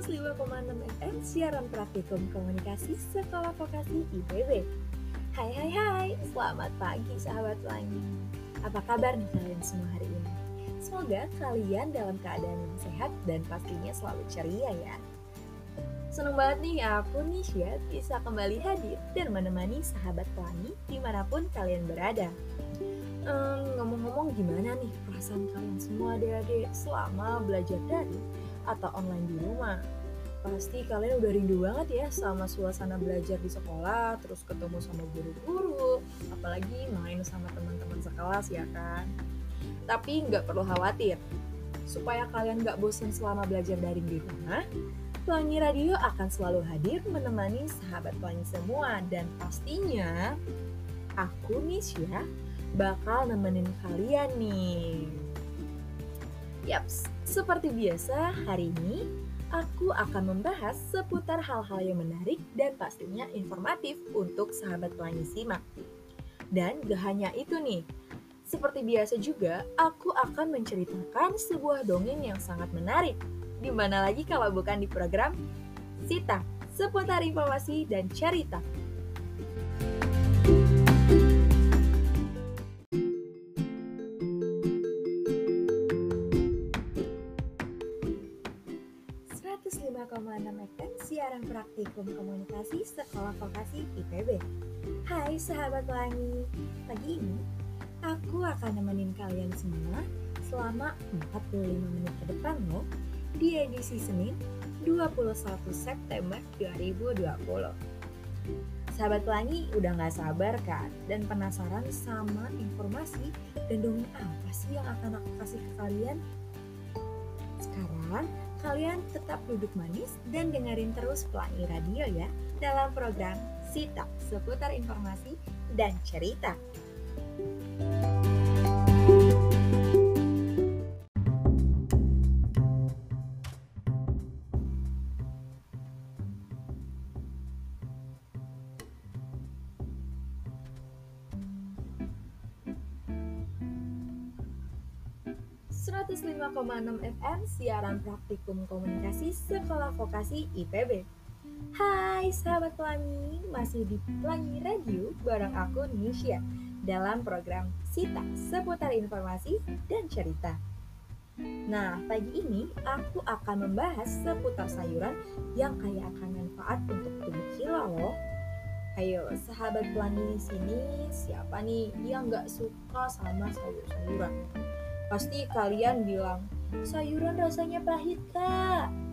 105,6 0.00 0.80
FM 0.96 1.16
siaran 1.20 1.68
praktikum 1.68 2.24
komunikasi 2.32 2.96
Sekolah 3.12 3.52
Vokasi 3.60 4.08
IPB. 4.08 4.64
Hai 5.36 5.52
hai 5.52 5.68
hai, 5.68 6.08
selamat 6.32 6.72
pagi 6.80 7.20
sahabat 7.20 7.60
pelangi. 7.60 8.00
Apa 8.64 8.80
kabar 8.88 9.12
nih 9.20 9.28
kalian 9.28 9.60
semua 9.60 9.92
hari 9.92 10.08
ini? 10.08 10.32
Semoga 10.80 11.28
kalian 11.36 11.92
dalam 11.92 12.16
keadaan 12.24 12.48
yang 12.64 12.78
sehat 12.80 13.12
dan 13.28 13.44
pastinya 13.44 13.92
selalu 13.92 14.24
ceria 14.32 14.72
ya. 14.72 14.96
Seneng 16.08 16.32
banget 16.32 16.64
nih 16.64 16.80
aku 16.80 17.20
Nisha 17.28 17.76
bisa 17.92 18.24
kembali 18.24 18.56
hadir 18.56 18.96
dan 19.12 19.28
menemani 19.36 19.84
sahabat 19.84 20.24
pelangi 20.32 20.72
di 20.88 20.96
mana 20.96 21.28
pun 21.28 21.44
kalian 21.52 21.84
berada. 21.84 22.32
ngomong 23.20 23.76
ngomong-ngomong 23.76 24.32
gimana 24.32 24.80
nih 24.80 24.92
perasaan 25.04 25.44
kalian 25.52 25.76
semua 25.76 26.16
adik-adik 26.16 26.72
selama 26.72 27.44
belajar 27.44 27.76
dari 27.84 28.16
atau 28.68 28.90
online 28.96 29.26
di 29.30 29.36
rumah? 29.40 29.78
Pasti 30.40 30.88
kalian 30.88 31.20
udah 31.20 31.30
rindu 31.36 31.56
banget 31.60 31.88
ya 31.92 32.06
sama 32.08 32.48
suasana 32.48 32.96
belajar 32.96 33.36
di 33.44 33.50
sekolah, 33.52 34.16
terus 34.24 34.40
ketemu 34.48 34.80
sama 34.80 35.04
guru-guru, 35.12 36.00
apalagi 36.32 36.88
main 36.96 37.20
sama 37.20 37.52
teman-teman 37.52 38.00
sekelas 38.00 38.48
ya 38.48 38.64
kan. 38.72 39.04
Tapi 39.84 40.24
nggak 40.32 40.48
perlu 40.48 40.64
khawatir, 40.64 41.20
supaya 41.84 42.24
kalian 42.32 42.64
nggak 42.64 42.80
bosan 42.80 43.12
selama 43.12 43.44
belajar 43.44 43.76
daring 43.76 44.08
di 44.08 44.16
rumah, 44.24 44.64
Pelangi 45.28 45.60
Radio 45.60 45.94
akan 46.00 46.32
selalu 46.32 46.64
hadir 46.64 47.04
menemani 47.04 47.68
sahabat 47.68 48.16
pelangi 48.18 48.40
semua 48.48 49.04
dan 49.12 49.28
pastinya 49.36 50.32
aku 51.12 51.60
Nisha 51.60 52.24
bakal 52.74 53.28
nemenin 53.28 53.68
kalian 53.84 54.32
nih. 54.40 55.04
Yaps, 56.68 57.08
seperti 57.24 57.72
biasa 57.72 58.36
hari 58.44 58.68
ini 58.84 59.08
aku 59.48 59.96
akan 59.96 60.36
membahas 60.36 60.76
seputar 60.92 61.40
hal-hal 61.40 61.80
yang 61.80 61.98
menarik 62.04 62.36
dan 62.52 62.76
pastinya 62.76 63.24
informatif 63.32 63.96
untuk 64.12 64.52
sahabat 64.52 64.92
pelangi 64.92 65.24
simak. 65.24 65.64
Dan 66.52 66.84
gak 66.84 67.00
hanya 67.00 67.32
itu 67.32 67.56
nih, 67.56 67.80
seperti 68.44 68.84
biasa 68.84 69.16
juga 69.16 69.64
aku 69.80 70.12
akan 70.12 70.60
menceritakan 70.60 71.40
sebuah 71.40 71.88
dongeng 71.88 72.28
yang 72.28 72.36
sangat 72.36 72.68
menarik 72.76 73.16
di 73.60 73.72
mana 73.72 74.04
lagi 74.04 74.28
kalau 74.28 74.52
bukan 74.52 74.84
di 74.84 74.88
program 74.88 75.32
Sita, 76.04 76.44
seputar 76.76 77.24
informasi 77.24 77.88
dan 77.88 78.08
cerita. 78.12 78.60
Sekolah 93.40 93.56
Vokasi 93.56 93.80
IPB. 93.96 94.28
Hai 95.08 95.40
sahabat 95.40 95.88
pelangi, 95.88 96.44
pagi 96.84 97.24
ini 97.24 97.40
aku 98.04 98.44
akan 98.44 98.76
nemenin 98.76 99.16
kalian 99.16 99.48
semua 99.56 100.04
selama 100.44 100.92
45 101.32 101.56
menit 101.72 102.12
ke 102.20 102.36
depan 102.36 102.60
loh 102.68 102.84
di 103.40 103.56
edisi 103.56 103.96
Senin 103.96 104.36
21 104.84 105.40
September 105.72 106.36
2020. 106.60 107.16
Sahabat 108.92 109.24
pelangi 109.24 109.72
udah 109.72 109.88
gak 109.96 110.20
sabar 110.20 110.60
kan 110.68 110.92
dan 111.08 111.24
penasaran 111.24 111.88
sama 111.88 112.44
informasi 112.60 113.32
dan 113.72 113.80
dongeng 113.80 114.10
apa 114.20 114.50
sih 114.52 114.76
yang 114.76 114.84
akan 114.84 115.16
aku 115.16 115.30
kasih 115.40 115.60
ke 115.64 115.72
kalian? 115.80 116.20
Sekarang 117.56 118.28
kalian 118.60 119.00
tetap 119.16 119.40
duduk 119.48 119.72
manis 119.72 120.20
dan 120.28 120.52
dengerin 120.52 120.92
terus 120.92 121.24
pelangi 121.32 121.64
radio 121.64 122.04
ya 122.04 122.28
dalam 122.60 122.92
program 122.92 123.34
Sita 123.72 124.04
seputar 124.28 124.70
informasi 124.76 125.34
dan 125.74 125.96
cerita. 126.04 126.54
105,6 146.10 147.00
FM 147.00 147.40
siaran 147.46 147.96
praktikum 148.04 148.68
komunikasi 148.68 149.32
Sekolah 149.32 149.94
Vokasi 149.96 150.50
IPB. 150.52 151.19
Hai 151.76 152.32
sahabat 152.32 152.72
pelangi, 152.80 153.36
masih 153.52 153.84
di 153.84 154.00
Pelangi 154.24 154.64
Radio 154.64 155.12
bareng 155.20 155.52
aku 155.52 155.92
Nisha 155.92 156.40
dalam 156.88 157.20
program 157.20 157.68
Sita 157.84 158.24
seputar 158.32 158.96
informasi 158.96 159.60
dan 159.84 160.08
cerita. 160.08 160.56
Nah, 161.68 162.00
pagi 162.08 162.40
ini 162.40 162.64
aku 162.80 163.20
akan 163.28 163.68
membahas 163.68 164.08
seputar 164.24 164.72
sayuran 164.72 165.12
yang 165.52 165.76
kaya 165.76 166.08
akan 166.16 166.28
manfaat 166.32 166.80
untuk 166.88 167.12
tubuh 167.28 167.46
kita 167.52 167.84
loh. 167.92 168.16
Ayo, 168.96 169.28
sahabat 169.36 169.84
pelangi 169.92 170.24
di 170.32 170.40
sini, 170.40 170.80
siapa 171.12 171.60
nih 171.60 171.92
yang 172.08 172.32
nggak 172.32 172.48
suka 172.48 173.04
sama 173.12 173.52
sayur-sayuran? 173.52 174.32
Pasti 175.12 175.44
kalian 175.52 176.08
bilang, 176.08 176.40
sayuran 176.88 177.36
rasanya 177.36 177.84
pahit 177.84 178.16
kak. 178.32 179.09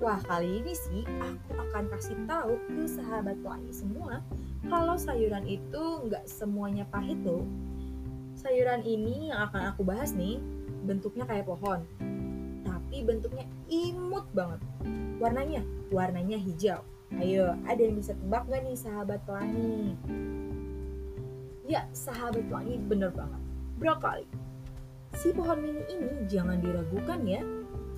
Wah 0.00 0.16
kali 0.24 0.64
ini 0.64 0.72
sih 0.72 1.04
aku 1.04 1.60
akan 1.60 1.92
kasih 1.92 2.16
tahu 2.24 2.56
ke 2.72 2.88
sahabat 2.88 3.36
pelangi 3.44 3.68
semua 3.68 4.24
kalau 4.64 4.96
sayuran 4.96 5.44
itu 5.44 6.08
nggak 6.08 6.24
semuanya 6.24 6.88
pahit 6.88 7.20
loh. 7.20 7.44
Sayuran 8.32 8.80
ini 8.80 9.28
yang 9.28 9.52
akan 9.52 9.76
aku 9.76 9.84
bahas 9.84 10.16
nih 10.16 10.40
bentuknya 10.88 11.28
kayak 11.28 11.44
pohon, 11.44 11.84
tapi 12.64 13.04
bentuknya 13.04 13.44
imut 13.68 14.24
banget. 14.32 14.64
Warnanya, 15.20 15.60
warnanya 15.92 16.40
hijau. 16.40 16.80
Ayo, 17.20 17.52
ada 17.68 17.80
yang 17.84 18.00
bisa 18.00 18.16
tebak 18.16 18.48
gak 18.48 18.64
nih 18.64 18.80
sahabat 18.80 19.20
pelangi? 19.28 19.98
Ya, 21.68 21.84
sahabat 21.92 22.40
pelangi 22.48 22.80
bener 22.88 23.12
banget. 23.12 23.42
Brokoli 23.76 24.24
Si 25.20 25.34
pohon 25.36 25.60
mini 25.60 25.84
ini 25.92 26.24
jangan 26.30 26.56
diragukan 26.62 27.20
ya, 27.28 27.44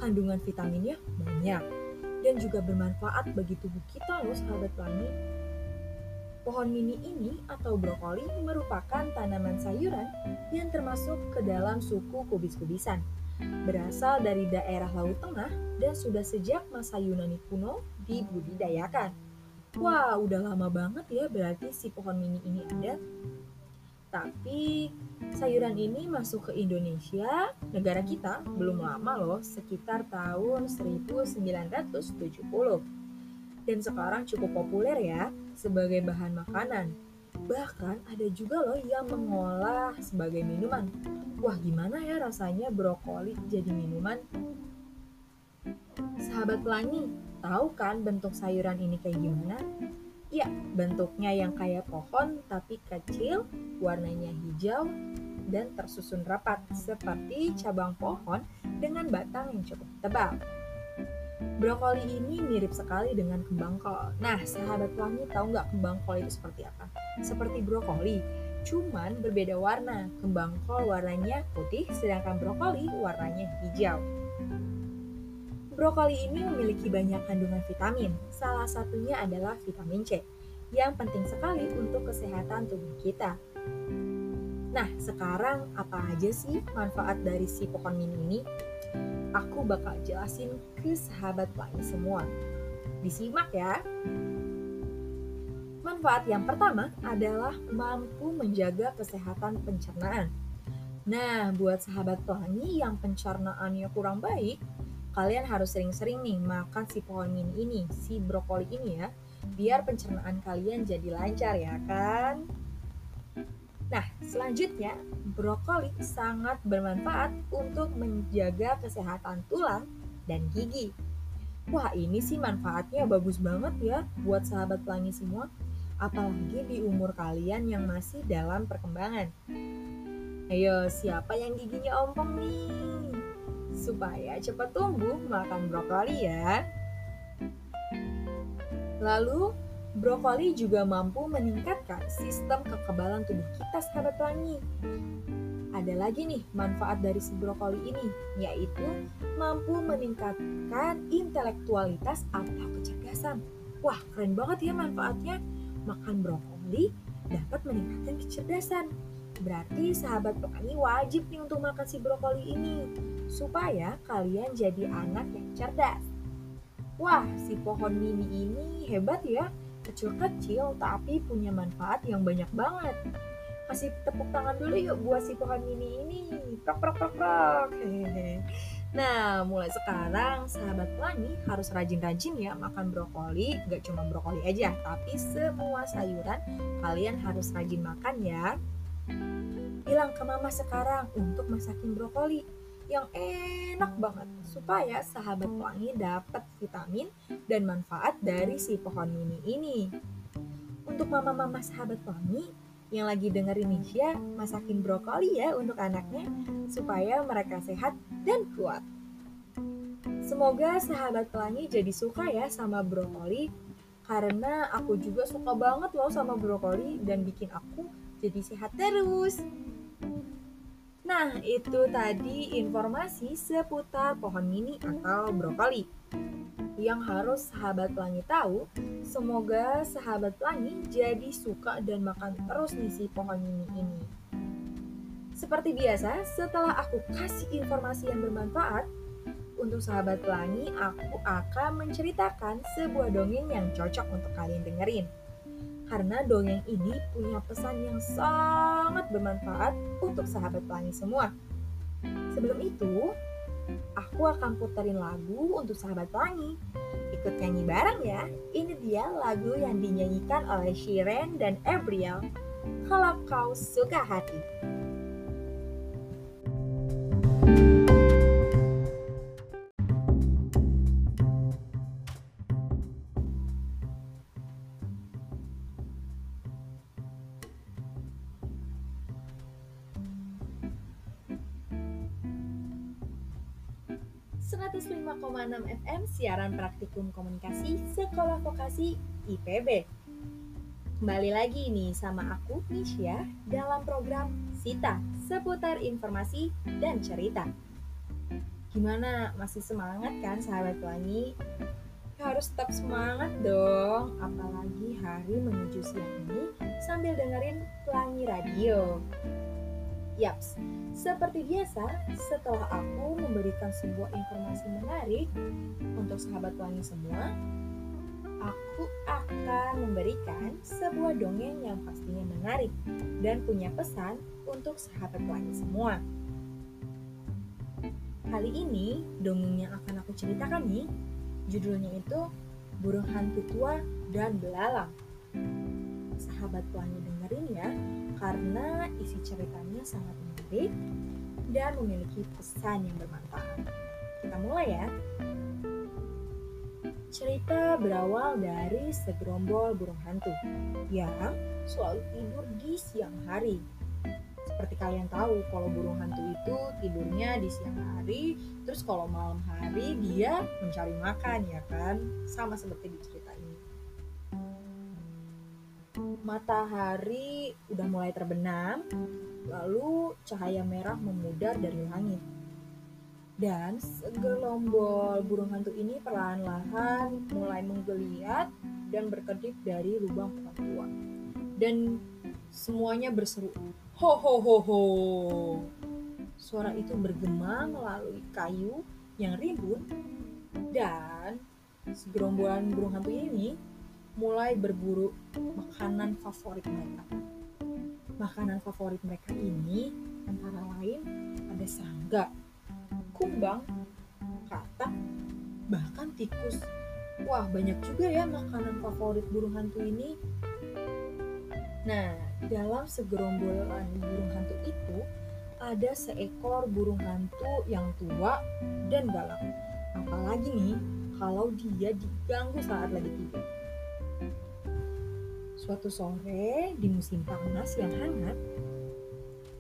kandungan 0.03 0.43
vitaminnya 0.43 0.99
banyak 1.23 1.82
dan 2.23 2.39
juga 2.39 2.63
bermanfaat 2.63 3.35
bagi 3.35 3.59
tubuh 3.59 3.83
kita 3.91 4.23
loh 4.23 4.35
sahabat 4.35 4.71
pelangi. 4.79 5.11
Pohon 6.43 6.75
mini 6.75 6.99
ini 7.07 7.39
atau 7.47 7.79
brokoli 7.79 8.27
merupakan 8.43 9.07
tanaman 9.15 9.63
sayuran 9.63 10.11
yang 10.51 10.75
termasuk 10.75 11.15
ke 11.31 11.39
dalam 11.47 11.79
suku 11.79 12.27
kubis-kubisan. 12.27 12.99
Berasal 13.67 14.27
dari 14.27 14.51
daerah 14.51 14.91
Laut 14.91 15.19
Tengah 15.23 15.51
dan 15.79 15.95
sudah 15.95 16.27
sejak 16.27 16.67
masa 16.75 16.99
Yunani 16.99 17.39
kuno 17.47 17.87
dibudidayakan. 18.07 19.15
Wah, 19.79 20.19
udah 20.19 20.53
lama 20.53 20.67
banget 20.69 21.07
ya 21.15 21.25
berarti 21.31 21.71
si 21.71 21.95
pohon 21.95 22.19
mini 22.19 22.43
ini 22.43 22.61
ada. 22.67 22.99
Tapi 24.13 24.93
sayuran 25.33 25.73
ini 25.81 26.05
masuk 26.05 26.53
ke 26.53 26.61
Indonesia, 26.61 27.57
negara 27.73 28.05
kita, 28.05 28.45
belum 28.45 28.85
lama 28.85 29.17
loh, 29.17 29.41
sekitar 29.41 30.05
tahun 30.13 30.69
1970. 30.69 31.89
Dan 33.65 33.79
sekarang 33.81 34.29
cukup 34.29 34.53
populer 34.53 34.99
ya 35.01 35.33
sebagai 35.57 36.05
bahan 36.05 36.45
makanan. 36.45 36.93
Bahkan 37.49 37.97
ada 38.13 38.27
juga 38.29 38.61
loh 38.61 38.77
yang 38.85 39.09
mengolah 39.09 39.97
sebagai 39.97 40.45
minuman. 40.45 40.93
Wah 41.41 41.57
gimana 41.57 42.05
ya 42.05 42.21
rasanya 42.21 42.69
brokoli 42.69 43.33
jadi 43.49 43.73
minuman? 43.73 44.21
Sahabat 46.21 46.61
pelangi, 46.61 47.09
tahu 47.41 47.73
kan 47.73 48.05
bentuk 48.05 48.37
sayuran 48.37 48.77
ini 48.77 49.01
kayak 49.01 49.19
gimana? 49.19 49.57
Ya, 50.33 50.49
bentuknya 50.49 51.29
yang 51.29 51.53
kayak 51.53 51.85
pohon 51.93 52.41
tapi 52.49 52.81
kecil, 52.89 53.45
warnanya 53.85 54.33
hijau, 54.33 54.89
dan 55.53 55.69
tersusun 55.77 56.25
rapat 56.25 56.65
seperti 56.73 57.53
cabang 57.61 57.93
pohon 58.01 58.41
dengan 58.81 59.13
batang 59.13 59.53
yang 59.53 59.61
cukup 59.61 59.85
tebal. 60.01 60.33
Brokoli 61.61 62.07
ini 62.09 62.41
mirip 62.41 62.73
sekali 62.73 63.13
dengan 63.13 63.45
kembang 63.45 63.77
kol. 63.77 64.17
Nah, 64.25 64.41
sahabat 64.41 64.97
pelangi 64.97 65.29
tahu 65.29 65.53
nggak 65.53 65.69
kembang 65.69 66.01
kol 66.09 66.17
itu 66.17 66.33
seperti 66.33 66.65
apa? 66.65 66.89
Seperti 67.21 67.61
brokoli, 67.61 68.25
cuman 68.65 69.21
berbeda 69.21 69.61
warna. 69.61 70.09
Kembang 70.25 70.57
kol 70.65 70.89
warnanya 70.89 71.45
putih, 71.53 71.85
sedangkan 71.93 72.41
brokoli 72.41 72.89
warnanya 72.89 73.53
hijau. 73.69 74.01
Brokoli 75.73 76.29
ini 76.29 76.45
memiliki 76.45 76.93
banyak 76.93 77.25
kandungan 77.25 77.65
vitamin, 77.65 78.13
salah 78.29 78.69
satunya 78.69 79.17
adalah 79.17 79.57
vitamin 79.65 80.05
C, 80.05 80.21
yang 80.69 80.93
penting 81.01 81.25
sekali 81.25 81.65
untuk 81.73 82.13
kesehatan 82.13 82.69
tubuh 82.69 82.93
kita. 83.01 83.41
Nah, 84.73 84.89
sekarang 84.97 85.69
apa 85.77 86.01
aja 86.13 86.33
sih 86.33 86.65
manfaat 86.73 87.21
dari 87.25 87.45
si 87.45 87.69
pohon 87.69 87.93
mini 87.97 88.17
ini? 88.25 88.41
Aku 89.33 89.65
bakal 89.65 89.97
jelasin 90.05 90.61
ke 90.81 90.93
sahabat 90.93 91.49
pelangi 91.57 91.85
semua. 91.85 92.25
Disimak 93.01 93.53
ya. 93.53 93.81
Manfaat 95.85 96.25
yang 96.29 96.49
pertama 96.49 96.93
adalah 97.05 97.53
mampu 97.69 98.33
menjaga 98.33 98.97
kesehatan 98.97 99.61
pencernaan. 99.65 100.33
Nah, 101.03 101.51
buat 101.53 101.83
sahabat 101.83 102.23
pelangi 102.23 102.79
yang 102.79 102.95
pencernaannya 102.97 103.91
kurang 103.91 104.23
baik, 104.23 104.63
kalian 105.13 105.45
harus 105.45 105.77
sering-sering 105.77 106.25
nih 106.25 106.41
makan 106.41 106.89
si 106.89 107.05
pohon 107.05 107.33
mini 107.33 107.53
ini, 107.65 107.81
si 107.93 108.17
brokoli 108.17 108.65
ini 108.73 109.01
ya, 109.01 109.09
biar 109.57 109.85
pencernaan 109.85 110.41
kalian 110.41 110.89
jadi 110.89 111.09
lancar 111.13 111.55
ya 111.61 111.77
kan? 111.85 112.49
Nah, 113.93 114.07
selanjutnya, 114.25 114.97
brokoli 115.37 115.93
sangat 116.01 116.57
bermanfaat 116.65 117.29
untuk 117.53 117.93
menjaga 117.93 118.81
kesehatan 118.81 119.45
tulang 119.53 119.85
dan 120.25 120.49
gigi. 120.57 120.97
Wah, 121.69 121.93
ini 121.93 122.25
sih 122.25 122.41
manfaatnya 122.41 123.05
bagus 123.05 123.37
banget 123.37 123.75
ya 123.85 123.99
buat 124.25 124.49
sahabat 124.49 124.81
pelangi 124.89 125.13
semua, 125.13 125.53
apalagi 126.01 126.65
di 126.65 126.81
umur 126.81 127.13
kalian 127.13 127.69
yang 127.69 127.85
masih 127.85 128.25
dalam 128.25 128.65
perkembangan. 128.65 129.29
Ayo, 130.49 130.89
siapa 130.89 131.37
yang 131.37 131.55
giginya 131.61 132.01
ompong 132.01 132.41
nih? 132.41 133.22
Supaya 133.83 134.39
cepat 134.39 134.71
tumbuh, 134.71 135.19
makan 135.27 135.67
brokoli 135.67 136.31
ya. 136.31 136.63
Lalu, 139.03 139.51
Brokoli 139.93 140.57
juga 140.57 140.89
mampu 140.89 141.29
meningkatkan 141.29 142.01
sistem 142.09 142.65
kekebalan 142.65 143.29
tubuh 143.29 143.45
kita 143.61 143.79
sahabat 143.93 144.17
pelangi. 144.17 144.57
Ada 145.77 145.93
lagi 146.01 146.25
nih 146.25 146.41
manfaat 146.57 147.05
dari 147.05 147.21
si 147.21 147.37
brokoli 147.37 147.77
ini, 147.93 148.09
yaitu 148.41 148.89
mampu 149.37 149.85
meningkatkan 149.85 150.97
intelektualitas 151.13 152.25
atau 152.33 152.67
kecerdasan. 152.81 153.45
Wah, 153.85 154.01
keren 154.17 154.33
banget 154.33 154.73
ya 154.73 154.73
manfaatnya. 154.73 155.37
Makan 155.85 156.25
brokoli 156.25 156.89
dapat 157.29 157.61
meningkatkan 157.69 158.17
kecerdasan. 158.17 158.89
Berarti 159.45 159.93
sahabat 159.93 160.41
pelangi 160.41 160.73
wajib 160.73 161.29
nih 161.29 161.45
untuk 161.45 161.61
makan 161.61 161.85
si 161.85 162.01
brokoli 162.01 162.49
ini, 162.49 162.89
supaya 163.33 163.97
kalian 164.05 164.53
jadi 164.53 164.93
anak 164.93 165.25
yang 165.33 165.49
cerdas. 165.57 166.05
Wah, 167.01 167.25
si 167.41 167.57
pohon 167.57 167.97
mini 167.97 168.29
ini 168.29 168.85
hebat 168.93 169.25
ya 169.25 169.49
kecil-kecil 169.83 170.77
tapi 170.77 171.19
punya 171.25 171.49
manfaat 171.49 172.05
yang 172.05 172.21
banyak 172.23 172.47
banget. 172.53 172.95
Kasih 173.67 173.89
tepuk 174.05 174.29
tangan 174.37 174.61
dulu 174.61 174.77
yuk 174.77 175.01
buat 175.01 175.25
si 175.25 175.33
pohon 175.33 175.65
mini 175.65 176.05
ini. 176.05 176.23
Prok 176.61 176.77
prok 176.79 176.95
prok 177.01 177.13
prok. 177.17 177.69
Nah, 178.93 179.41
mulai 179.49 179.73
sekarang 179.73 180.45
sahabat 180.45 180.93
pelangi 181.01 181.33
harus 181.49 181.73
rajin-rajin 181.73 182.37
ya 182.37 182.53
makan 182.53 182.93
brokoli. 182.93 183.57
Gak 183.73 183.89
cuma 183.89 184.05
brokoli 184.05 184.45
aja, 184.45 184.77
tapi 184.85 185.17
semua 185.17 185.89
sayuran 185.89 186.37
kalian 186.85 187.17
harus 187.25 187.49
rajin 187.57 187.81
makan 187.81 188.21
ya. 188.21 188.61
Bilang 189.89 190.13
ke 190.13 190.23
mama 190.23 190.53
sekarang 190.53 191.09
untuk 191.17 191.49
masakin 191.49 191.97
brokoli 191.97 192.45
yang 192.91 193.07
enak 193.15 193.93
banget 193.99 194.29
supaya 194.47 195.03
sahabat 195.03 195.51
pelangi 195.51 195.91
dapat 195.95 196.43
vitamin 196.59 197.09
dan 197.47 197.67
manfaat 197.67 198.19
dari 198.23 198.59
si 198.59 198.79
pohon 198.79 199.11
mini 199.11 199.39
ini. 199.47 199.79
Untuk 200.87 201.07
mama-mama 201.07 201.63
sahabat 201.63 202.03
pelangi 202.03 202.51
yang 202.93 203.09
lagi 203.09 203.33
dengerin 203.33 203.73
Nisha, 203.73 204.19
masakin 204.37 204.85
brokoli 204.85 205.41
ya 205.41 205.57
untuk 205.57 205.81
anaknya 205.81 206.29
supaya 206.69 207.25
mereka 207.25 207.63
sehat 207.65 207.97
dan 208.29 208.45
kuat. 208.53 208.85
Semoga 210.23 210.79
sahabat 210.79 211.33
pelangi 211.33 211.67
jadi 211.67 211.91
suka 211.91 212.29
ya 212.29 212.47
sama 212.53 212.85
brokoli 212.85 213.49
karena 214.07 214.69
aku 214.75 214.99
juga 214.99 215.25
suka 215.25 215.55
banget 215.55 215.95
loh 215.95 216.11
sama 216.11 216.35
brokoli 216.37 217.01
dan 217.01 217.23
bikin 217.23 217.49
aku 217.49 217.87
jadi 218.21 218.41
sehat 218.45 218.71
terus. 218.77 219.41
Nah, 221.13 221.29
itu 221.45 221.85
tadi 221.93 222.57
informasi 222.57 223.37
seputar 223.37 224.17
pohon 224.17 224.49
mini 224.49 224.81
atau 224.81 225.29
brokoli. 225.29 225.85
Yang 226.81 227.01
harus 227.05 227.41
sahabat 227.53 227.93
pelangi 227.93 228.25
tahu, 228.25 228.65
semoga 229.05 229.85
sahabat 229.85 230.33
pelangi 230.41 230.73
jadi 230.89 231.29
suka 231.29 231.85
dan 231.85 232.09
makan 232.09 232.33
terus 232.49 232.73
nih 232.73 232.89
si 232.89 233.05
pohon 233.13 233.37
mini 233.45 233.69
ini. 233.77 234.01
Seperti 235.37 235.77
biasa, 235.77 236.25
setelah 236.25 236.81
aku 236.81 237.05
kasih 237.13 237.61
informasi 237.61 238.09
yang 238.09 238.25
bermanfaat, 238.25 238.89
untuk 239.61 239.85
sahabat 239.85 240.17
pelangi, 240.25 240.73
aku 240.81 241.21
akan 241.29 241.77
menceritakan 241.77 242.65
sebuah 242.73 243.13
dongeng 243.13 243.53
yang 243.53 243.69
cocok 243.77 244.09
untuk 244.17 244.33
kalian 244.33 244.65
dengerin 244.65 245.05
karena 245.93 246.25
dongeng 246.25 246.65
ini 246.65 246.97
punya 247.13 247.37
pesan 247.45 247.85
yang 247.85 248.01
sangat 248.01 249.13
bermanfaat 249.13 249.77
untuk 250.01 250.25
sahabat 250.25 250.65
pelangi 250.65 250.89
semua. 250.89 251.29
Sebelum 252.33 252.65
itu, 252.65 253.13
aku 253.93 254.25
akan 254.25 254.57
puterin 254.57 254.97
lagu 254.97 255.61
untuk 255.61 255.77
sahabat 255.77 256.09
pelangi. 256.09 256.57
Ikut 257.13 257.37
nyanyi 257.37 257.63
bareng 257.69 258.01
ya. 258.09 258.25
Ini 258.57 258.73
dia 258.81 259.05
lagu 259.05 259.53
yang 259.53 259.85
dinyanyikan 259.85 260.49
oleh 260.49 260.73
Shiren 260.73 261.37
dan 261.37 261.61
Abriel. 261.69 262.25
Kalau 262.89 263.21
kau 263.29 263.53
suka 263.53 264.01
hati. 264.01 264.41
105,6 284.53 285.09
FM 285.65 286.01
siaran 286.05 286.53
praktikum 286.61 287.09
komunikasi 287.17 287.81
Sekolah 287.97 288.37
Vokasi 288.45 289.01
IPB. 289.25 289.89
Kembali 291.01 291.33
lagi 291.33 291.73
nih 291.73 291.97
sama 291.97 292.37
aku 292.37 292.61
Nisha 292.69 293.25
dalam 293.49 293.81
program 293.89 294.29
Sita 294.53 295.01
seputar 295.25 295.81
informasi 295.81 296.53
dan 296.85 297.01
cerita. 297.01 297.49
Gimana? 298.77 299.33
Masih 299.41 299.65
semangat 299.65 300.13
kan 300.21 300.45
sahabat 300.45 300.77
pelangi? 300.85 301.33
Harus 302.21 302.53
tetap 302.53 302.77
semangat 302.77 303.33
dong, 303.41 304.21
apalagi 304.21 305.01
hari 305.01 305.41
menuju 305.41 305.81
siang 305.81 306.29
ini 306.29 306.53
sambil 306.85 307.17
dengerin 307.17 307.65
Pelangi 307.89 308.29
Radio. 308.29 309.01
Yaps, 310.21 310.61
seperti 310.93 311.41
biasa, 311.49 311.85
setelah 312.17 312.69
aku 312.69 313.17
memberikan 313.17 313.73
sebuah 313.81 314.13
informasi 314.13 314.67
menarik 314.81 315.29
untuk 315.97 316.21
sahabat 316.21 316.53
pelangi 316.57 316.85
semua, 316.85 317.33
aku 318.45 318.85
akan 319.09 319.73
memberikan 319.89 320.57
sebuah 320.61 321.17
dongeng 321.17 321.65
yang 321.65 321.81
pastinya 321.83 322.25
menarik 322.39 322.73
dan 323.25 323.41
punya 323.49 323.73
pesan 323.73 324.21
untuk 324.45 324.77
sahabat 324.77 325.21
pelangi 325.25 325.55
semua. 325.57 325.97
Kali 328.29 328.49
ini, 328.49 329.05
dongeng 329.21 329.61
yang 329.61 329.73
akan 329.77 330.01
aku 330.01 330.17
ceritakan 330.17 330.65
nih, 330.65 330.89
judulnya 331.53 332.01
itu 332.01 332.21
Burung 332.81 333.05
Hantu 333.13 333.45
Tua 333.53 333.77
dan 334.13 334.41
Belalang. 334.41 334.93
Sahabat 336.17 336.65
pelangi 336.73 337.01
dengerin 337.05 337.47
ya, 337.53 337.69
karena 338.17 338.89
isi 339.03 339.21
ceritanya 339.21 339.83
sangat 339.85 340.17
menarik 340.17 340.32
dan 341.53 341.77
memiliki 341.81 342.25
pesan 342.37 342.89
yang 342.89 342.97
bermanfaat. 343.01 343.69
Kita 344.25 344.37
mulai 344.41 344.67
ya. 344.69 344.87
Cerita 347.13 347.77
berawal 347.77 348.41
dari 348.41 348.89
segerombol 348.89 349.77
burung 349.77 350.01
hantu 350.09 350.33
yang 350.89 351.13
selalu 351.69 352.01
tidur 352.17 352.45
di 352.57 352.73
siang 352.81 353.13
hari. 353.29 353.61
Seperti 354.49 354.75
kalian 354.81 355.07
tahu, 355.13 355.45
kalau 355.53 355.69
burung 355.71 356.01
hantu 356.01 356.19
itu 356.19 356.57
tidurnya 356.81 357.37
di 357.37 357.53
siang 357.53 357.77
hari, 357.77 358.35
terus 358.65 358.81
kalau 358.81 359.07
malam 359.07 359.45
hari 359.45 359.95
dia 360.01 360.41
mencari 360.65 360.97
makan 360.99 361.47
ya 361.53 361.61
kan, 361.69 362.01
sama 362.25 362.57
seperti 362.57 362.91
di 362.91 362.99
cerita 363.05 363.22
matahari 366.23 367.55
udah 367.69 367.87
mulai 367.87 368.15
terbenam, 368.15 368.87
lalu 369.51 370.15
cahaya 370.23 370.63
merah 370.63 370.95
memudar 370.97 371.59
dari 371.59 371.83
langit. 371.91 372.23
Dan 373.37 373.83
segelombol 373.83 375.19
burung 375.27 375.51
hantu 375.51 375.75
ini 375.75 375.99
perlahan-lahan 375.99 377.27
mulai 377.35 377.61
menggeliat 377.67 378.47
dan 378.95 379.11
berkedip 379.11 379.55
dari 379.67 379.99
lubang 379.99 380.31
pohon. 380.55 380.91
Dan 381.59 381.99
semuanya 382.55 383.11
berseru, 383.11 383.51
Ho 383.99 384.13
ho 384.19 384.35
ho 384.39 384.57
ho. 384.63 384.83
Suara 386.39 386.71
itu 386.75 386.95
bergema 386.95 387.67
melalui 387.67 388.23
kayu 388.31 388.87
yang 389.19 389.39
rimbun 389.39 389.85
dan 390.71 391.39
segerombolan 391.91 392.71
burung 392.71 392.95
hantu 392.95 393.11
ini 393.11 393.55
mulai 394.17 394.53
berburu 394.53 395.17
makanan 395.37 396.21
favorit 396.21 396.65
mereka. 396.69 397.05
Makanan 398.21 398.61
favorit 398.61 399.01
mereka 399.03 399.33
ini 399.33 399.91
antara 400.29 400.61
lain 400.79 401.01
ada 401.49 401.67
serangga, 401.67 402.25
kumbang, 403.17 403.65
katak, 404.47 404.93
bahkan 405.73 406.13
tikus. 406.15 406.61
Wah, 407.25 407.49
banyak 407.49 407.79
juga 407.81 408.07
ya 408.09 408.25
makanan 408.29 408.85
favorit 408.85 409.25
burung 409.33 409.57
hantu 409.57 409.81
ini. 409.81 410.21
Nah, 411.83 412.15
dalam 412.47 412.85
segerombolan 412.87 413.87
burung 413.99 414.31
hantu 414.37 414.55
itu 414.69 414.99
ada 415.63 415.91
seekor 415.95 416.67
burung 416.69 417.01
hantu 417.01 417.65
yang 417.71 417.95
tua 417.97 418.43
dan 418.91 419.09
galak. 419.09 419.41
Apalagi 419.95 420.51
nih 420.51 420.79
kalau 421.17 421.55
dia 421.55 421.95
diganggu 421.95 422.59
saat 422.63 422.91
lagi 422.91 423.09
tidur. 423.09 423.45
Suatu 425.63 425.87
sore 425.87 426.75
di 426.75 426.91
musim 426.91 427.23
panas 427.23 427.79
yang 427.79 427.95
hangat, 427.95 428.35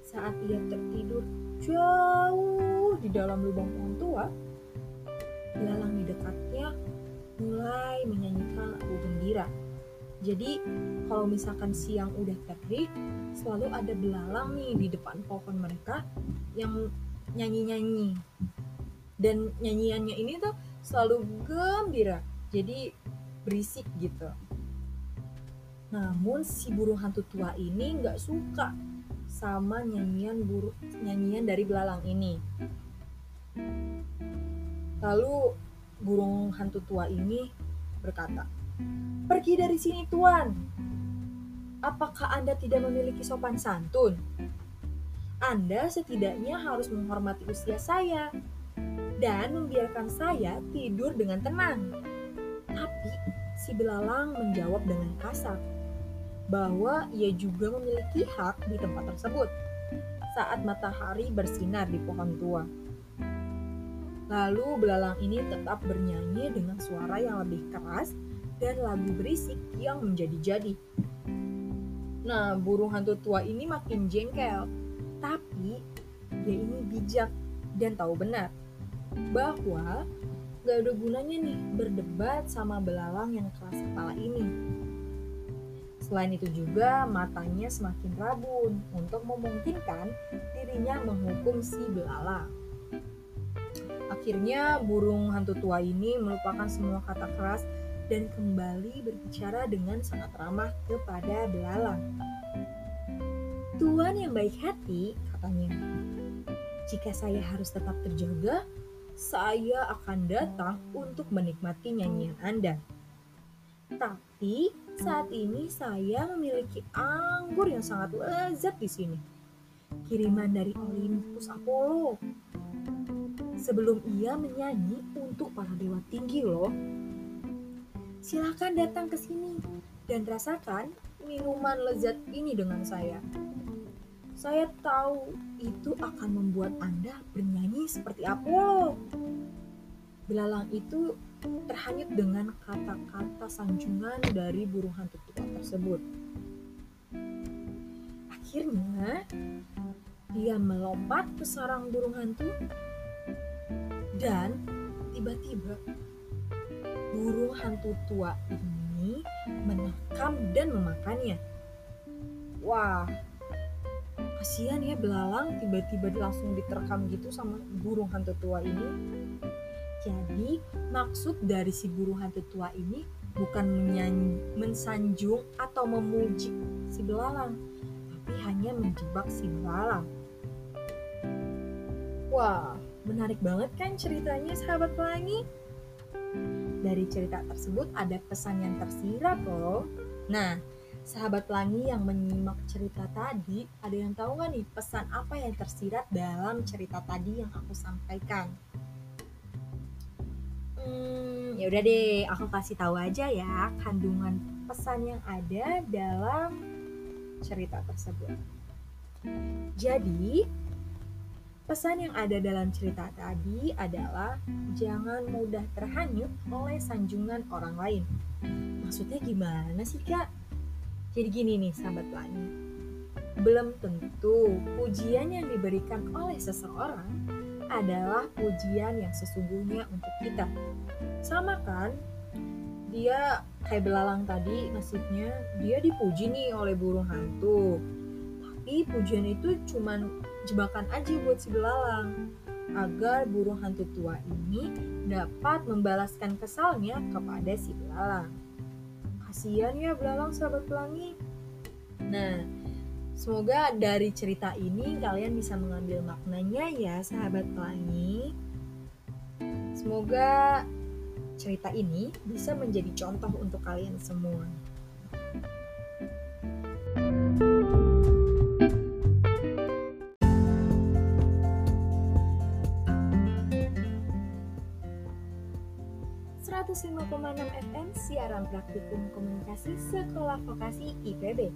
saat 0.02 0.35
ia 0.50 0.59
tertidur 0.66 1.23
jauh 1.62 2.99
di 2.99 3.06
dalam 3.06 3.47
lubang 3.47 3.71
pohon 3.71 3.94
tua, 4.02 4.26
belalang 5.54 6.02
di 6.02 6.11
dekatnya 6.11 6.75
mulai 7.38 8.02
menyanyikan 8.11 8.75
lagu 8.75 8.94
gembira. 8.99 9.47
Jadi 10.26 10.59
kalau 11.06 11.30
misalkan 11.30 11.71
siang 11.71 12.11
udah 12.18 12.35
terik, 12.50 12.90
selalu 13.38 13.71
ada 13.71 13.94
belalang 13.94 14.59
nih 14.59 14.75
di 14.75 14.87
depan 14.90 15.23
pohon 15.30 15.54
mereka 15.54 16.02
yang 16.59 16.90
nyanyi-nyanyi. 17.38 18.18
Dan 19.23 19.54
nyanyiannya 19.62 20.18
ini 20.18 20.42
tuh 20.42 20.50
selalu 20.82 21.47
gembira. 21.47 22.26
Jadi 22.50 22.90
berisik 23.47 23.87
gitu. 24.02 24.35
Namun 25.92 26.40
si 26.40 26.72
burung 26.72 26.96
hantu 26.96 27.20
tua 27.28 27.52
ini 27.61 28.00
nggak 28.00 28.16
suka 28.16 28.72
sama 29.28 29.84
nyanyian 29.84 30.40
burung 30.40 30.72
nyanyian 31.04 31.44
dari 31.44 31.68
belalang 31.68 32.00
ini. 32.08 32.40
Lalu 35.04 35.52
burung 36.00 36.49
hantu 36.56 36.80
tua 36.88 37.12
ini 37.12 37.52
berkata, 38.00 38.49
"Pergi 39.28 39.52
dari 39.61 39.76
sini, 39.76 40.08
Tuan. 40.08 40.49
Apakah 41.84 42.40
Anda 42.40 42.56
tidak 42.56 42.88
memiliki 42.88 43.20
sopan 43.20 43.61
santun? 43.61 44.16
Anda 45.44 45.92
setidaknya 45.92 46.56
harus 46.56 46.88
menghormati 46.88 47.44
usia 47.50 47.76
saya 47.76 48.32
dan 49.20 49.52
membiarkan 49.52 50.08
saya 50.08 50.56
tidur 50.72 51.12
dengan 51.12 51.44
tenang." 51.44 52.00
Tapi 52.64 53.12
si 53.61 53.76
belalang 53.76 54.32
menjawab 54.32 54.88
dengan 54.88 55.12
kasar 55.20 55.82
bahwa 56.52 57.09
ia 57.16 57.32
juga 57.32 57.73
memiliki 57.80 58.28
hak 58.28 58.68
di 58.68 58.76
tempat 58.76 59.09
tersebut 59.16 59.49
saat 60.37 60.61
matahari 60.61 61.32
bersinar 61.32 61.88
di 61.88 61.97
pohon 62.04 62.37
tua. 62.37 62.62
Lalu 64.28 64.85
belalang 64.85 65.16
ini 65.25 65.40
tetap 65.49 65.80
bernyanyi 65.85 66.52
dengan 66.52 66.76
suara 66.76 67.16
yang 67.21 67.40
lebih 67.40 67.73
keras 67.73 68.12
dan 68.61 68.80
lagu 68.85 69.09
berisik 69.16 69.56
yang 69.80 70.04
menjadi-jadi. 70.04 70.76
Nah, 72.23 72.54
burung 72.61 72.92
hantu 72.92 73.16
tua 73.18 73.40
ini 73.44 73.64
makin 73.64 74.06
jengkel, 74.12 74.68
tapi 75.25 75.80
dia 76.44 76.56
ini 76.56 76.80
bijak 76.87 77.30
dan 77.76 77.97
tahu 77.97 78.16
benar 78.16 78.49
bahwa 79.37 80.09
gak 80.64 80.76
ada 80.87 80.92
gunanya 80.97 81.37
nih 81.42 81.59
berdebat 81.76 82.49
sama 82.49 82.80
belalang 82.80 83.37
yang 83.37 83.49
keras 83.59 83.76
kepala 83.76 84.14
ini 84.16 84.72
Selain 86.12 86.37
itu 86.37 86.45
juga 86.52 87.09
matanya 87.09 87.73
semakin 87.73 88.12
rabun 88.21 88.85
untuk 88.92 89.25
memungkinkan 89.25 90.12
dirinya 90.52 91.00
menghukum 91.09 91.64
si 91.64 91.81
belalang. 91.88 92.52
Akhirnya 94.12 94.76
burung 94.85 95.33
hantu 95.33 95.57
tua 95.57 95.81
ini 95.81 96.21
melupakan 96.21 96.69
semua 96.69 97.00
kata 97.09 97.33
keras 97.33 97.64
dan 98.12 98.28
kembali 98.37 99.09
berbicara 99.09 99.64
dengan 99.64 100.04
sangat 100.04 100.28
ramah 100.37 100.69
kepada 100.85 101.49
belalang. 101.49 102.04
Tuan 103.81 104.12
yang 104.12 104.37
baik 104.37 104.52
hati, 104.61 105.16
katanya. 105.33 105.73
Jika 106.92 107.16
saya 107.16 107.40
harus 107.40 107.73
tetap 107.73 107.97
terjaga, 108.04 108.69
saya 109.16 109.88
akan 109.97 110.28
datang 110.28 110.76
untuk 110.92 111.33
menikmati 111.33 111.97
nyanyian 111.97 112.37
Anda. 112.45 112.76
Tapi 113.97 114.32
saat 114.99 115.30
ini 115.30 115.70
saya 115.70 116.26
memiliki 116.34 116.82
anggur 116.99 117.70
yang 117.70 117.78
sangat 117.78 118.11
lezat 118.18 118.75
di 118.82 118.90
sini. 118.90 119.18
Kiriman 120.11 120.50
dari 120.50 120.75
Olympus 120.75 121.46
Apollo. 121.46 122.18
Sebelum 123.54 124.02
ia 124.18 124.34
menyanyi 124.34 124.99
untuk 125.14 125.54
para 125.54 125.70
dewa 125.78 126.02
tinggi 126.11 126.42
loh. 126.42 126.75
Silakan 128.18 128.75
datang 128.75 129.06
ke 129.06 129.14
sini 129.14 129.62
dan 130.11 130.26
rasakan 130.26 130.90
minuman 131.22 131.78
lezat 131.78 132.18
ini 132.34 132.58
dengan 132.58 132.82
saya. 132.82 133.22
Saya 134.34 134.66
tahu 134.82 135.38
itu 135.62 135.94
akan 136.02 136.30
membuat 136.34 136.75
Anda 136.82 137.14
bernyanyi 137.30 137.87
seperti 137.87 138.26
Apollo. 138.26 138.99
Belalang 140.26 140.66
itu 140.75 141.14
terhanyut 141.66 142.11
dengan 142.14 142.46
kata-kata 142.62 143.46
sanjungan 143.50 144.20
dari 144.30 144.66
burung 144.66 144.94
hantu 144.94 145.18
tua 145.30 145.44
tersebut. 145.58 146.00
Akhirnya, 148.30 149.26
dia 150.32 150.56
melompat 150.56 151.28
ke 151.37 151.44
sarang 151.44 151.92
burung 151.92 152.16
hantu 152.16 152.49
dan 154.16 154.56
tiba-tiba 155.12 155.76
burung 157.12 157.52
hantu 157.56 157.92
tua 158.08 158.32
ini 158.49 159.20
menekam 159.68 160.37
dan 160.56 160.72
memakannya. 160.72 161.37
Wah, 162.62 163.04
kasihan 164.40 164.80
ya 164.80 164.94
belalang 164.96 165.58
tiba-tiba 165.61 166.14
langsung 166.16 166.54
diterkam 166.56 167.11
gitu 167.12 167.28
sama 167.28 167.58
burung 167.82 168.08
hantu 168.11 168.32
tua 168.40 168.62
ini. 168.64 168.87
Jadi 170.02 170.59
maksud 170.90 171.47
dari 171.47 171.71
si 171.71 171.87
burung 171.87 172.18
hantu 172.18 172.42
tua 172.50 172.75
ini 172.75 173.06
bukan 173.38 173.64
menyanyi, 173.64 174.42
mensanjung 174.59 175.47
atau 175.56 175.87
memuji 175.87 176.52
si 176.92 177.00
belalang, 177.00 177.56
tapi 178.11 178.35
hanya 178.44 178.71
menjebak 178.76 179.26
si 179.30 179.47
belalang. 179.49 180.04
Wah, 182.35 182.75
menarik 183.06 183.38
banget 183.38 183.71
kan 183.78 183.94
ceritanya 183.94 184.52
sahabat 184.59 184.92
pelangi? 184.99 185.47
Dari 186.82 187.04
cerita 187.06 187.44
tersebut 187.47 187.92
ada 187.94 188.18
pesan 188.26 188.59
yang 188.59 188.75
tersirat 188.82 189.38
loh. 189.47 189.87
Nah, 190.26 190.59
sahabat 191.06 191.47
pelangi 191.47 191.92
yang 191.92 192.02
menyimak 192.02 192.59
cerita 192.66 193.06
tadi, 193.14 193.71
ada 193.87 193.97
yang 193.97 194.18
tahu 194.18 194.35
nggak 194.35 194.50
nih 194.50 194.66
pesan 194.75 195.06
apa 195.14 195.35
yang 195.38 195.54
tersirat 195.54 196.11
dalam 196.11 196.66
cerita 196.66 196.99
tadi 197.06 197.44
yang 197.44 197.52
aku 197.54 197.71
sampaikan? 197.71 198.50
Hmm, 200.83 201.55
ya 201.59 201.71
udah 201.71 201.83
deh, 201.83 202.27
aku 202.27 202.51
kasih 202.51 202.75
tahu 202.75 202.99
aja 202.99 203.31
ya 203.31 203.71
kandungan 203.83 204.39
pesan 204.67 205.07
yang 205.07 205.23
ada 205.29 205.85
dalam 205.87 206.51
cerita 207.43 207.83
tersebut. 207.87 208.35
Jadi, 209.79 210.43
pesan 211.71 212.03
yang 212.09 212.15
ada 212.19 212.43
dalam 212.43 212.75
cerita 212.75 213.07
tadi 213.15 213.71
adalah 213.79 214.39
jangan 214.75 215.23
mudah 215.31 215.62
terhanyut 215.79 216.31
oleh 216.51 216.79
sanjungan 216.83 217.47
orang 217.55 217.77
lain. 217.79 218.05
Maksudnya 218.83 219.23
gimana 219.23 219.83
sih, 219.87 220.03
Kak? 220.03 220.27
Jadi 221.15 221.29
gini 221.31 221.53
nih, 221.62 221.73
sahabat 221.77 222.07
pelangi. 222.11 222.49
Belum 223.39 223.73
tentu 223.79 224.59
pujian 224.77 225.31
yang 225.31 225.47
diberikan 225.47 226.11
oleh 226.12 226.37
seseorang 226.37 227.41
adalah 227.81 228.29
pujian 228.37 229.00
yang 229.00 229.12
sesungguhnya 229.17 229.88
untuk 229.88 230.12
kita. 230.21 230.45
Sama 231.25 231.57
kan? 231.64 231.97
Dia 232.93 233.41
kayak 233.64 233.88
belalang 233.88 234.29
tadi 234.29 234.69
nasibnya, 234.69 235.33
dia 235.64 235.81
dipuji 235.81 236.29
nih 236.29 236.52
oleh 236.52 236.76
burung 236.76 237.09
hantu. 237.09 237.81
Tapi 238.45 238.85
pujian 238.85 239.25
itu 239.25 239.57
cuman 239.73 240.21
jebakan 240.45 240.85
aja 240.93 241.17
buat 241.25 241.41
si 241.41 241.49
belalang 241.49 242.31
agar 242.73 243.29
burung 243.29 243.61
hantu 243.61 243.85
tua 243.93 244.17
ini 244.29 244.73
dapat 245.09 245.64
membalaskan 245.69 246.37
kesalnya 246.41 247.00
kepada 247.12 247.52
si 247.57 247.73
belalang. 247.76 248.33
Kasihan 249.29 249.75
ya 249.76 249.93
belalang 249.97 250.33
sahabat 250.33 250.69
pelangi. 250.69 251.17
Nah, 252.00 252.45
Semoga 253.12 253.71
dari 253.76 254.11
cerita 254.11 254.57
ini 254.59 254.99
kalian 254.99 255.38
bisa 255.38 255.54
mengambil 255.54 256.02
maknanya 256.02 256.66
ya 256.73 256.97
sahabat 257.00 257.47
pelangi. 257.54 258.35
Semoga 259.78 260.62
cerita 261.38 261.71
ini 261.75 262.11
bisa 262.26 262.54
menjadi 262.54 262.90
contoh 262.95 263.33
untuk 263.38 263.62
kalian 263.62 263.97
semua. 263.99 264.45
105,6 276.73 277.12
FM 277.69 277.88
siaran 277.92 278.49
praktikum 278.49 279.04
komunikasi 279.12 279.76
Sekolah 279.92 280.40
Vokasi 280.47 280.97
IPB. 281.04 281.52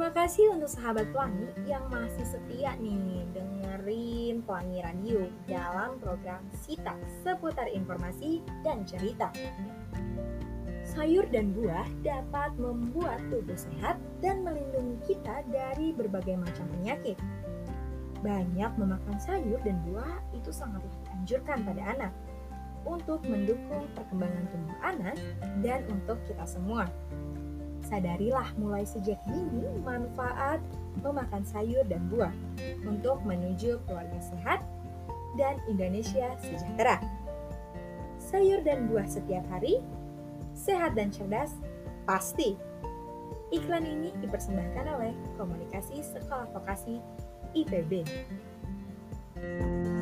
Terima 0.00 0.16
kasih 0.16 0.56
untuk 0.56 0.72
sahabat 0.72 1.12
Pelangi 1.12 1.52
yang 1.68 1.84
masih 1.92 2.24
setia 2.24 2.72
nih 2.80 3.20
dengerin 3.36 4.40
Pelangi 4.48 4.80
Radio 4.80 5.28
dalam 5.44 6.00
program 6.00 6.40
Sita 6.56 6.96
seputar 7.20 7.68
informasi 7.68 8.40
dan 8.64 8.80
cerita. 8.88 9.28
Sayur 10.88 11.28
dan 11.28 11.52
buah 11.52 11.84
dapat 12.00 12.56
membuat 12.56 13.20
tubuh 13.28 13.52
sehat 13.52 14.00
dan 14.24 14.40
melindungi 14.40 15.04
kita 15.04 15.44
dari 15.52 15.92
berbagai 15.92 16.48
macam 16.48 16.64
penyakit. 16.80 17.20
Banyak 18.24 18.72
memakan 18.80 19.20
sayur 19.20 19.60
dan 19.68 19.84
buah 19.84 20.16
itu 20.32 20.48
sangatlah 20.48 20.96
dianjurkan 21.12 21.60
pada 21.60 21.82
anak 21.92 22.12
untuk 22.88 23.20
mendukung 23.28 23.84
perkembangan 23.92 24.48
tubuh 24.48 24.78
anak 24.80 25.20
dan 25.60 25.84
untuk 25.92 26.16
kita 26.24 26.48
semua. 26.48 26.88
Sadarilah 27.90 28.54
mulai 28.54 28.86
sejak 28.86 29.18
dini 29.26 29.66
manfaat 29.82 30.62
memakan 31.02 31.42
sayur 31.42 31.82
dan 31.90 32.06
buah 32.06 32.30
untuk 32.86 33.18
menuju 33.26 33.82
keluarga 33.82 34.20
sehat 34.22 34.62
dan 35.34 35.58
Indonesia 35.66 36.38
sejahtera. 36.38 37.02
Sayur 38.22 38.62
dan 38.62 38.86
buah 38.86 39.10
setiap 39.10 39.42
hari, 39.50 39.82
sehat 40.54 40.94
dan 40.94 41.10
cerdas, 41.10 41.50
pasti. 42.06 42.54
Iklan 43.50 43.82
ini 43.82 44.14
dipersembahkan 44.22 44.86
oleh 44.86 45.10
Komunikasi 45.34 45.98
Sekolah 46.06 46.46
Vokasi 46.54 47.02
IPB. 47.58 48.06
105,6 49.34 49.99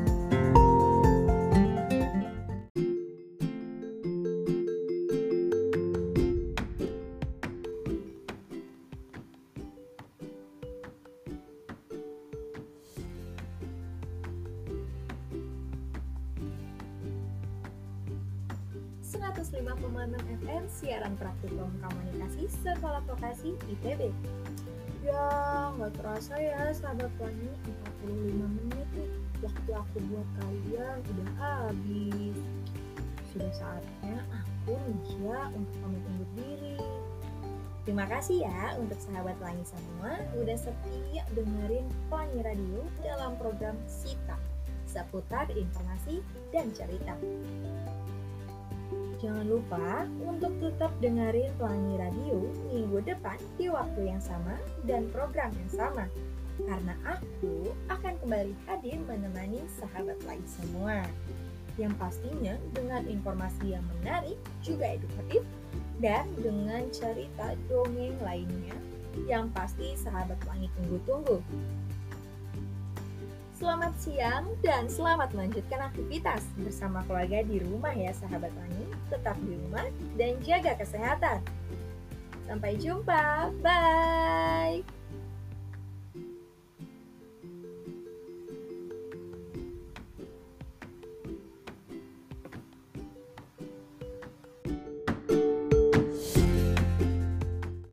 aku 29.99 30.15
buat 30.15 30.29
kalian 30.39 30.97
udah 31.11 31.31
habis. 31.43 32.39
Sudah 33.35 33.51
saatnya 33.51 34.23
aku 34.31 34.79
Nisha 34.79 35.51
untuk 35.59 35.75
pamit 35.83 36.03
undur 36.07 36.31
diri. 36.39 36.79
Terima 37.83 38.07
kasih 38.07 38.47
ya 38.47 38.79
untuk 38.79 38.95
sahabat 39.03 39.35
pelangi 39.43 39.67
semua 39.67 40.23
udah 40.39 40.55
setia 40.55 41.27
dengerin 41.35 41.91
Pelangi 42.07 42.41
Radio 42.47 42.87
dalam 43.03 43.35
program 43.43 43.75
Sita 43.91 44.39
seputar 44.87 45.51
informasi 45.51 46.23
dan 46.55 46.71
cerita. 46.71 47.19
Jangan 49.19 49.51
lupa 49.51 50.07
untuk 50.23 50.55
tetap 50.63 50.95
dengerin 51.03 51.51
Pelangi 51.59 51.99
Radio 51.99 52.39
minggu 52.71 53.03
depan 53.03 53.35
di 53.59 53.67
waktu 53.67 54.15
yang 54.15 54.23
sama 54.23 54.55
dan 54.87 55.11
program 55.11 55.51
yang 55.59 55.71
sama. 55.75 56.07
Karena 56.67 56.95
aku 57.07 57.71
akan 57.87 58.15
kembali 58.25 58.55
hadir 58.67 58.99
menemani 59.07 59.63
sahabat 59.79 60.19
lain 60.27 60.43
semua. 60.49 61.07
Yang 61.79 61.95
pastinya 61.95 62.55
dengan 62.75 63.07
informasi 63.07 63.79
yang 63.79 63.87
menarik, 63.99 64.35
juga 64.67 64.99
edukatif, 64.99 65.47
dan 66.03 66.27
dengan 66.43 66.91
cerita 66.91 67.55
dongeng 67.71 68.19
lainnya 68.23 68.75
yang 69.27 69.51
pasti 69.51 69.95
sahabat 69.99 70.39
Pelangi 70.43 70.71
tunggu-tunggu. 70.79 71.39
Selamat 73.59 73.91
siang 73.99 74.47
dan 74.63 74.87
selamat 74.87 75.35
melanjutkan 75.35 75.91
aktivitas 75.91 76.47
bersama 76.63 77.03
keluarga 77.11 77.43
di 77.43 77.59
rumah 77.59 77.91
ya 77.91 78.15
sahabat 78.15 78.55
Pelangi 78.55 78.87
tetap 79.11 79.35
di 79.43 79.55
rumah, 79.59 79.87
dan 80.15 80.39
jaga 80.45 80.79
kesehatan. 80.79 81.43
Sampai 82.47 82.79
jumpa, 82.79 83.51
bye. 83.61 84.98